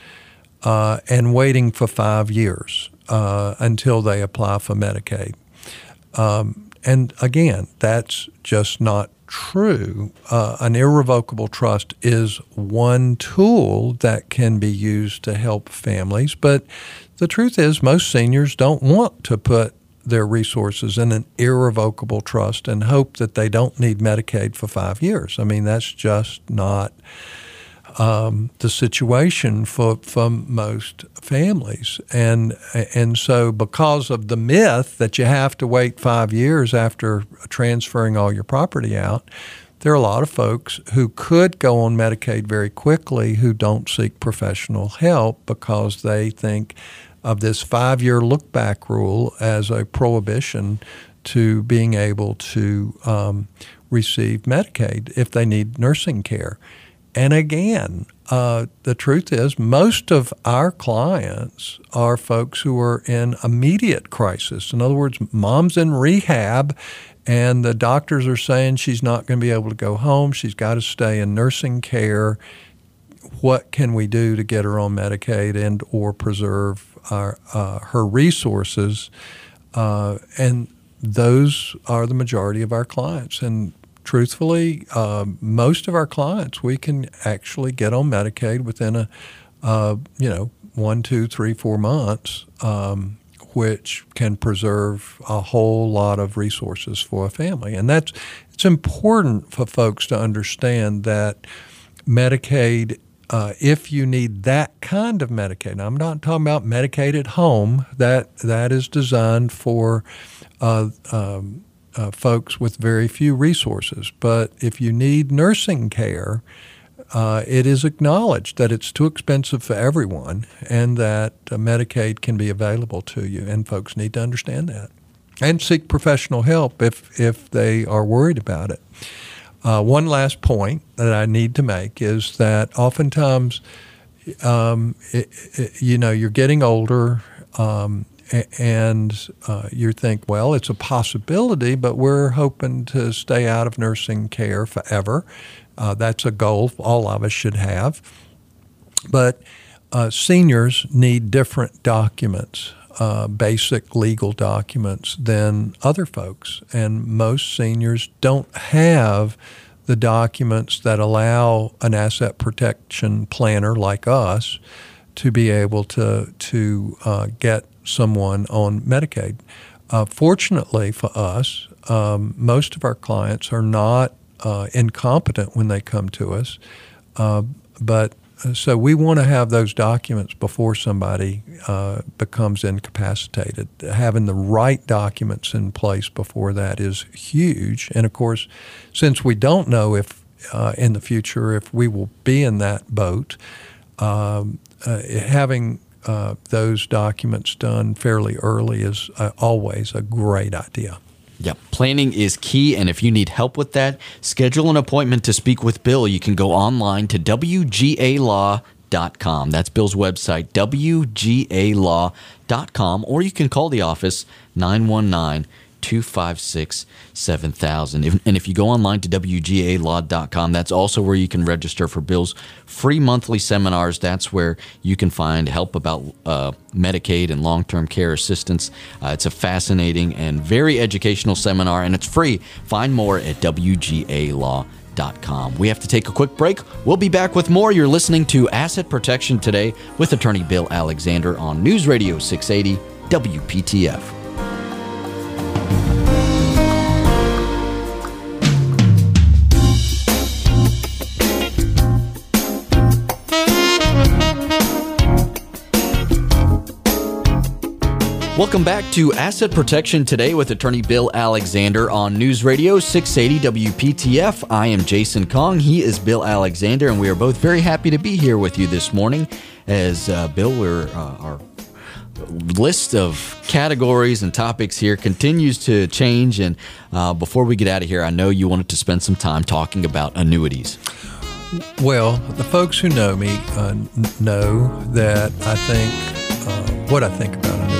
[0.64, 5.36] uh, and waiting for five years uh, until they apply for Medicaid.
[6.16, 10.12] Um, and again, that's just not true.
[10.30, 16.66] Uh, an irrevocable trust is one tool that can be used to help families, but
[17.18, 19.74] the truth is, most seniors don't want to put
[20.06, 25.02] their resources in an irrevocable trust and hope that they don't need Medicaid for five
[25.02, 25.38] years.
[25.38, 26.94] I mean, that's just not
[27.98, 32.00] um, the situation for, for most families.
[32.12, 32.58] And,
[32.94, 38.18] and so, because of the myth that you have to wait five years after transferring
[38.18, 39.30] all your property out,
[39.80, 43.88] there are a lot of folks who could go on Medicaid very quickly who don't
[43.88, 46.76] seek professional help because they think
[47.24, 50.80] of this five year look back rule as a prohibition
[51.24, 53.48] to being able to um,
[53.90, 56.58] receive Medicaid if they need nursing care.
[57.16, 63.36] And again, uh, the truth is, most of our clients are folks who are in
[63.44, 64.72] immediate crisis.
[64.72, 66.78] In other words, mom's in rehab,
[67.26, 70.32] and the doctors are saying she's not going to be able to go home.
[70.32, 72.38] She's got to stay in nursing care.
[73.42, 78.06] What can we do to get her on Medicaid and or preserve our, uh, her
[78.06, 79.10] resources,
[79.74, 80.68] uh, and
[81.02, 83.42] those are the majority of our clients.
[83.42, 83.74] And
[84.10, 89.08] truthfully, uh, most of our clients we can actually get on Medicaid within a
[89.62, 92.48] uh, you know one, two, three, four months.
[92.62, 93.20] Um,
[93.54, 97.74] which can preserve a whole lot of resources for a family.
[97.74, 98.14] And that's
[98.54, 101.48] it's important for folks to understand that
[102.08, 103.00] Medicaid
[103.32, 107.28] uh, if you need that kind of Medicaid, now I'm not talking about Medicaid at
[107.28, 107.86] home.
[107.96, 110.04] That that is designed for
[110.62, 111.64] uh, um,
[111.96, 114.12] uh, folks with very few resources.
[114.20, 116.42] But if you need nursing care,
[117.14, 122.38] uh, it is acknowledged that it's too expensive for everyone, and that uh, Medicaid can
[122.38, 123.46] be available to you.
[123.48, 124.92] And folks need to understand that
[125.42, 128.82] and seek professional help if if they are worried about it.
[129.64, 133.60] Uh, one last point that I need to make is that oftentimes,
[134.42, 137.22] um, it, it, you know, you're getting older,
[137.58, 138.06] um,
[138.58, 143.78] and uh, you think, well, it's a possibility, but we're hoping to stay out of
[143.78, 145.26] nursing care forever.
[145.78, 148.02] Uh, that's a goal all of us should have.
[149.10, 149.42] But
[149.92, 156.62] uh, seniors need different documents uh, basic legal documents than other folks.
[156.74, 159.38] And most seniors don't have
[159.86, 164.60] the documents that allow an asset protection planner like us
[165.16, 169.38] to be able to, to uh, get someone on Medicaid.
[169.90, 175.82] Uh, fortunately for us, um, most of our clients are not uh, incompetent when they
[175.82, 176.60] come to us,
[177.18, 177.42] uh,
[177.82, 178.14] but
[178.54, 183.68] so we want to have those documents before somebody uh, becomes incapacitated.
[183.82, 187.92] Having the right documents in place before that is huge.
[187.94, 188.48] And of course,
[188.94, 190.24] since we don't know if
[190.54, 193.38] uh, in the future if we will be in that boat.
[193.98, 201.00] Um, uh, having uh, those documents done fairly early is uh, always a great idea.
[201.40, 201.58] Yep.
[201.72, 202.76] Planning is key.
[202.76, 206.08] And if you need help with that, schedule an appointment to speak with Bill.
[206.08, 208.62] You can go online to WGALaw.com.
[209.52, 211.06] That's Bill's website, WGALaw.com,
[213.08, 214.26] or you can call the office
[214.56, 215.48] 919
[215.82, 218.22] 256 7000.
[218.26, 222.34] And if you go online to WGALaw.com, that's also where you can register for Bill's
[222.66, 224.00] free monthly seminars.
[224.00, 228.72] That's where you can find help about uh, Medicaid and long term care assistance.
[229.02, 232.38] Uh, it's a fascinating and very educational seminar, and it's free.
[232.66, 234.66] Find more at WGALaw.com.
[235.58, 236.60] We have to take a quick break.
[236.86, 237.72] We'll be back with more.
[237.72, 244.19] You're listening to Asset Protection Today with attorney Bill Alexander on News Radio 680 WPTF.
[258.40, 264.46] Welcome back to Asset Protection Today with attorney Bill Alexander on News Radio 680 WPTF.
[264.50, 265.60] I am Jason Kong.
[265.60, 268.66] He is Bill Alexander, and we are both very happy to be here with you
[268.66, 269.28] this morning.
[269.68, 271.42] As uh, Bill, we're, uh, our
[272.58, 276.40] list of categories and topics here continues to change.
[276.40, 276.56] And
[276.94, 279.44] uh, before we get out of here, I know you wanted to spend some time
[279.44, 280.78] talking about annuities.
[281.82, 283.76] Well, the folks who know me uh,
[284.22, 287.79] know that I think uh, what I think about annuities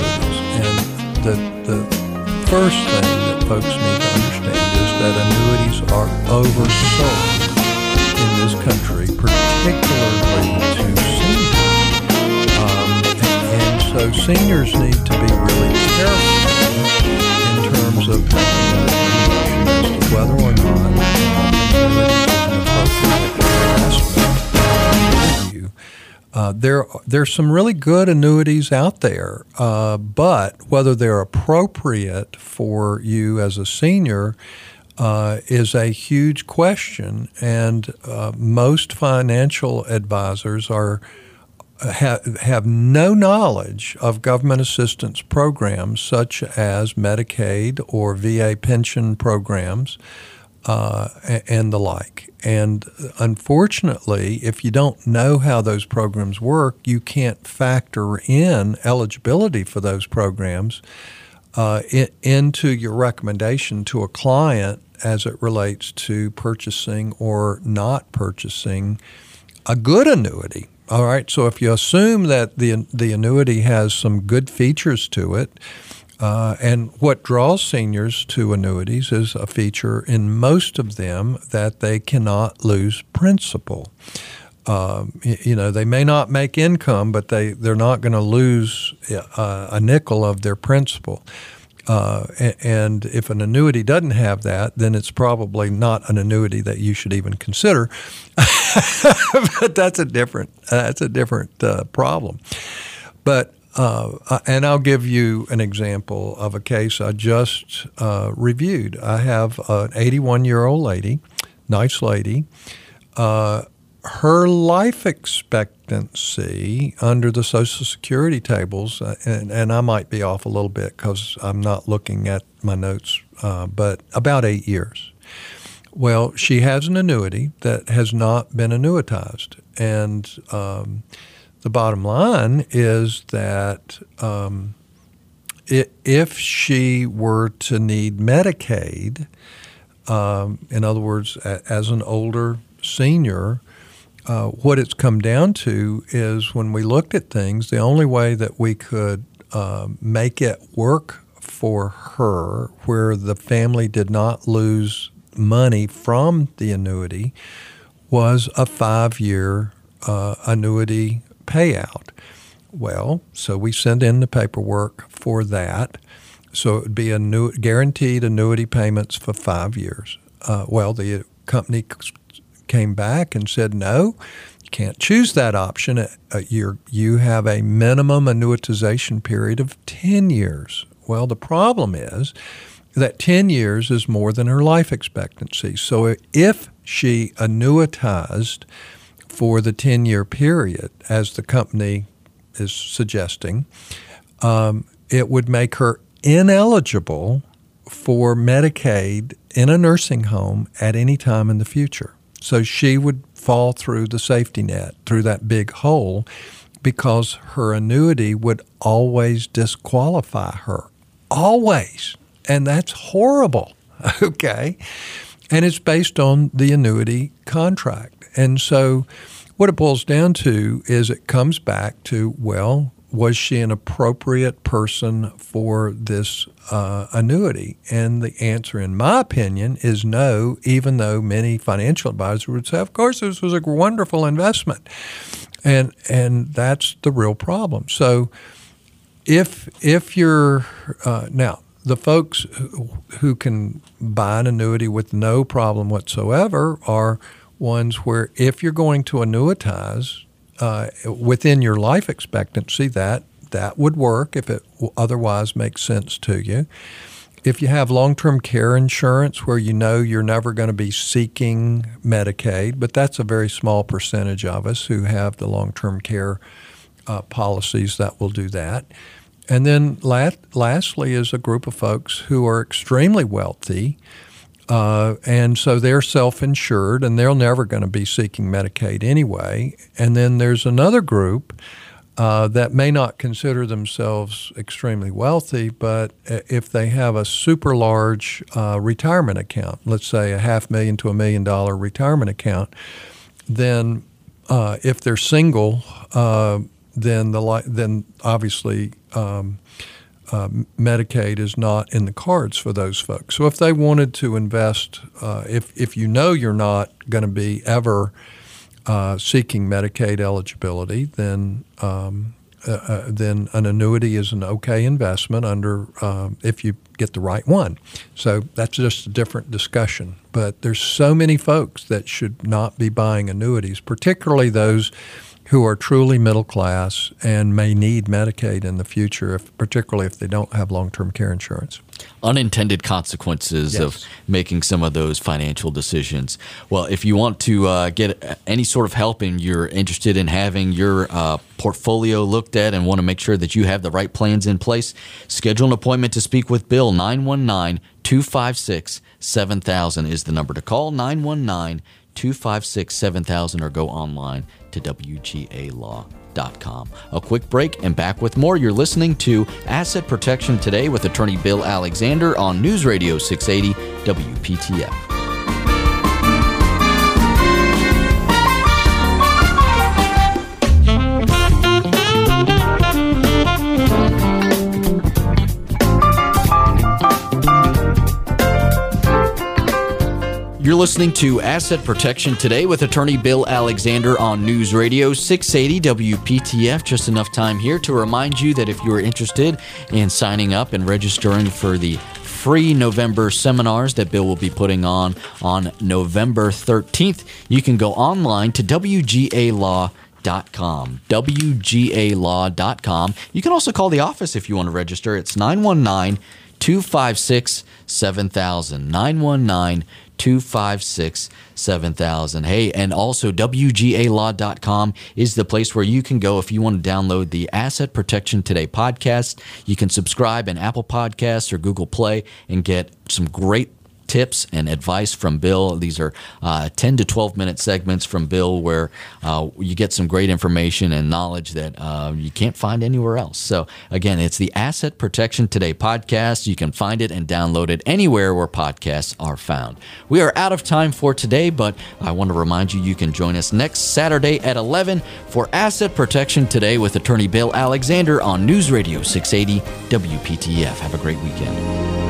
[1.22, 1.36] the,
[1.68, 1.84] the
[2.48, 7.44] first thing that folks need to understand is that annuities are oversold
[8.16, 11.60] in this country, particularly to seniors.
[12.56, 16.56] Um, and, and so seniors need to be really careful
[17.52, 21.36] in terms of making a determination as to whether or not annuities
[21.76, 23.36] is an appropriate
[23.76, 24.20] investment
[26.32, 33.00] uh, there, there's some really good annuities out there, uh, but whether they're appropriate for
[33.02, 34.36] you as a senior
[34.96, 37.28] uh, is a huge question.
[37.40, 41.00] And uh, most financial advisors are
[41.80, 49.96] have, have no knowledge of government assistance programs such as Medicaid or VA pension programs
[50.66, 51.08] uh,
[51.48, 52.32] and the like.
[52.42, 52.84] And
[53.18, 59.80] unfortunately, if you don't know how those programs work, you can't factor in eligibility for
[59.80, 60.80] those programs
[61.54, 61.82] uh,
[62.22, 69.00] into your recommendation to a client as it relates to purchasing or not purchasing
[69.66, 70.66] a good annuity.
[70.88, 75.36] All right, so if you assume that the the annuity has some good features to
[75.36, 75.60] it,
[76.20, 81.80] uh, and what draws seniors to annuities is a feature in most of them that
[81.80, 83.90] they cannot lose principal.
[84.66, 88.94] Um, you know, they may not make income, but they, they're not going to lose
[89.10, 91.22] uh, a nickel of their principal.
[91.86, 92.26] Uh,
[92.60, 96.92] and if an annuity doesn't have that, then it's probably not an annuity that you
[96.92, 97.88] should even consider.
[99.60, 102.38] but that's a different that's a different uh, problem.
[103.24, 108.98] But uh, and I'll give you an example of a case I just uh, reviewed.
[108.98, 111.20] I have an 81 year old lady,
[111.66, 112.44] nice lady.
[113.16, 113.62] Uh,
[114.04, 120.44] her life expectancy under the Social Security tables, uh, and, and I might be off
[120.44, 125.10] a little bit because I'm not looking at my notes, uh, but about eight years.
[125.94, 129.58] Well, she has an annuity that has not been annuitized.
[129.78, 131.02] And um,
[131.62, 134.74] the bottom line is that um,
[135.66, 139.26] it, if she were to need Medicaid,
[140.08, 143.60] um, in other words, a, as an older senior,
[144.26, 148.34] uh, what it's come down to is when we looked at things, the only way
[148.34, 155.10] that we could uh, make it work for her, where the family did not lose
[155.36, 157.32] money from the annuity,
[158.08, 159.72] was a five year
[160.06, 162.10] uh, annuity payout.
[162.72, 165.98] Well, so we sent in the paperwork for that.
[166.52, 170.18] So it would be a new, guaranteed annuity payments for five years.
[170.42, 171.84] Uh, well, the company
[172.68, 174.16] came back and said, no,
[174.62, 175.98] you can't choose that option.
[175.98, 176.06] Uh,
[176.48, 180.86] you you have a minimum annuitization period of 10 years.
[181.06, 182.32] Well, the problem is
[182.94, 185.76] that 10 years is more than her life expectancy.
[185.76, 188.64] So if she annuitized
[189.30, 192.06] for the 10 year period, as the company
[192.56, 193.64] is suggesting,
[194.42, 197.42] um, it would make her ineligible
[197.88, 202.14] for Medicaid in a nursing home at any time in the future.
[202.40, 206.26] So she would fall through the safety net, through that big hole,
[206.82, 210.88] because her annuity would always disqualify her.
[211.30, 212.16] Always.
[212.48, 213.72] And that's horrible.
[214.22, 214.78] Okay.
[215.50, 218.24] And it's based on the annuity contract.
[218.36, 219.06] And so
[219.56, 224.62] what it boils down to is it comes back to, well, was she an appropriate
[224.62, 227.76] person for this uh, annuity?
[227.90, 232.78] And the answer, in my opinion, is no, even though many financial advisors would say,
[232.78, 234.88] of course, this was a wonderful investment.
[235.64, 237.88] And, and that's the real problem.
[237.88, 238.30] So
[239.26, 240.64] if, if you're,
[241.04, 242.46] uh, now, the folks
[243.20, 247.18] who, can buy an annuity with no problem whatsoever are
[247.58, 250.24] ones where if you're going to annuitize,
[250.60, 254.62] uh, within your life expectancy, that that would work if it
[254.96, 256.66] otherwise makes sense to you.
[257.42, 260.90] If you have long term care insurance where you know you're never going to be
[260.90, 266.00] seeking Medicaid, but that's a very small percentage of us who have the long term
[266.00, 266.38] care
[267.06, 268.84] uh, policies that will do that.
[269.50, 273.98] And then last, lastly is a group of folks who are extremely wealthy
[274.70, 279.74] uh, and so they're self insured and they're never going to be seeking Medicaid anyway.
[279.98, 281.60] And then there's another group
[282.16, 288.44] uh, that may not consider themselves extremely wealthy, but if they have a super large
[288.54, 292.72] uh, retirement account, let's say a half million to a million dollar retirement account,
[293.48, 294.04] then
[294.48, 295.82] uh, if they're single,
[296.14, 296.60] uh,
[296.94, 299.58] then the then obviously um,
[300.32, 300.48] uh,
[300.78, 303.34] Medicaid is not in the cards for those folks.
[303.36, 307.28] So if they wanted to invest, uh, if if you know you're not going to
[307.28, 308.12] be ever
[308.86, 312.34] uh, seeking Medicaid eligibility, then um,
[312.66, 317.20] uh, uh, then an annuity is an okay investment under um, if you get the
[317.20, 317.78] right one.
[318.14, 320.16] So that's just a different discussion.
[320.32, 324.92] But there's so many folks that should not be buying annuities, particularly those
[325.50, 330.16] who are truly middle class and may need Medicaid in the future, if, particularly if
[330.16, 331.80] they don't have long term care insurance.
[332.22, 333.82] Unintended consequences yes.
[333.82, 336.38] of making some of those financial decisions.
[336.70, 340.28] Well, if you want to uh, get any sort of help and you're interested in
[340.28, 343.90] having your uh, portfolio looked at and want to make sure that you have the
[343.90, 344.94] right plans in place,
[345.26, 346.92] schedule an appointment to speak with Bill.
[346.92, 350.92] 919 256 7000 is the number to call.
[350.92, 351.82] 919
[352.14, 356.10] 256 7000 or go online to WGALaw.com.
[357.12, 358.56] A quick break and back with more.
[358.56, 365.10] You're listening to Asset Protection Today with attorney Bill Alexander on News Radio 680 WPTF.
[380.70, 386.84] You're listening to Asset Protection Today with attorney Bill Alexander on News Radio 680 WPTF.
[386.84, 389.58] Just enough time here to remind you that if you're interested
[389.90, 394.84] in signing up and registering for the free November seminars that Bill will be putting
[394.84, 399.90] on on November 13th, you can go online to WGALaw.com
[400.22, 401.00] WGALaw.com.
[401.08, 403.14] WGALaw.com.
[403.32, 405.16] You can also call the office if you want to register.
[405.16, 406.22] It's 919
[406.60, 408.88] 256 7000.
[408.88, 409.84] 919
[410.20, 412.44] 256 7000.
[412.44, 416.90] Hey, and also WGALaw.com is the place where you can go if you want to
[416.90, 419.40] download the Asset Protection Today podcast.
[419.64, 423.72] You can subscribe in Apple Podcasts or Google Play and get some great
[424.10, 425.76] tips and advice from Bill.
[425.76, 428.90] These are uh, 10 to 12 minute segments from Bill where
[429.22, 433.38] uh, you get some great information and knowledge that uh, you can't find anywhere else.
[433.38, 436.48] So, again, it's the Asset Protection Today podcast.
[436.48, 439.78] You can find it and download it anywhere where podcasts are found.
[440.08, 443.12] We are out of time for today, but I want to remind you you can
[443.12, 448.44] join us next Saturday at 11 for Asset Protection Today with attorney Bill Alexander on
[448.44, 450.80] News Radio 680 WPTF.
[450.80, 452.09] Have a great weekend.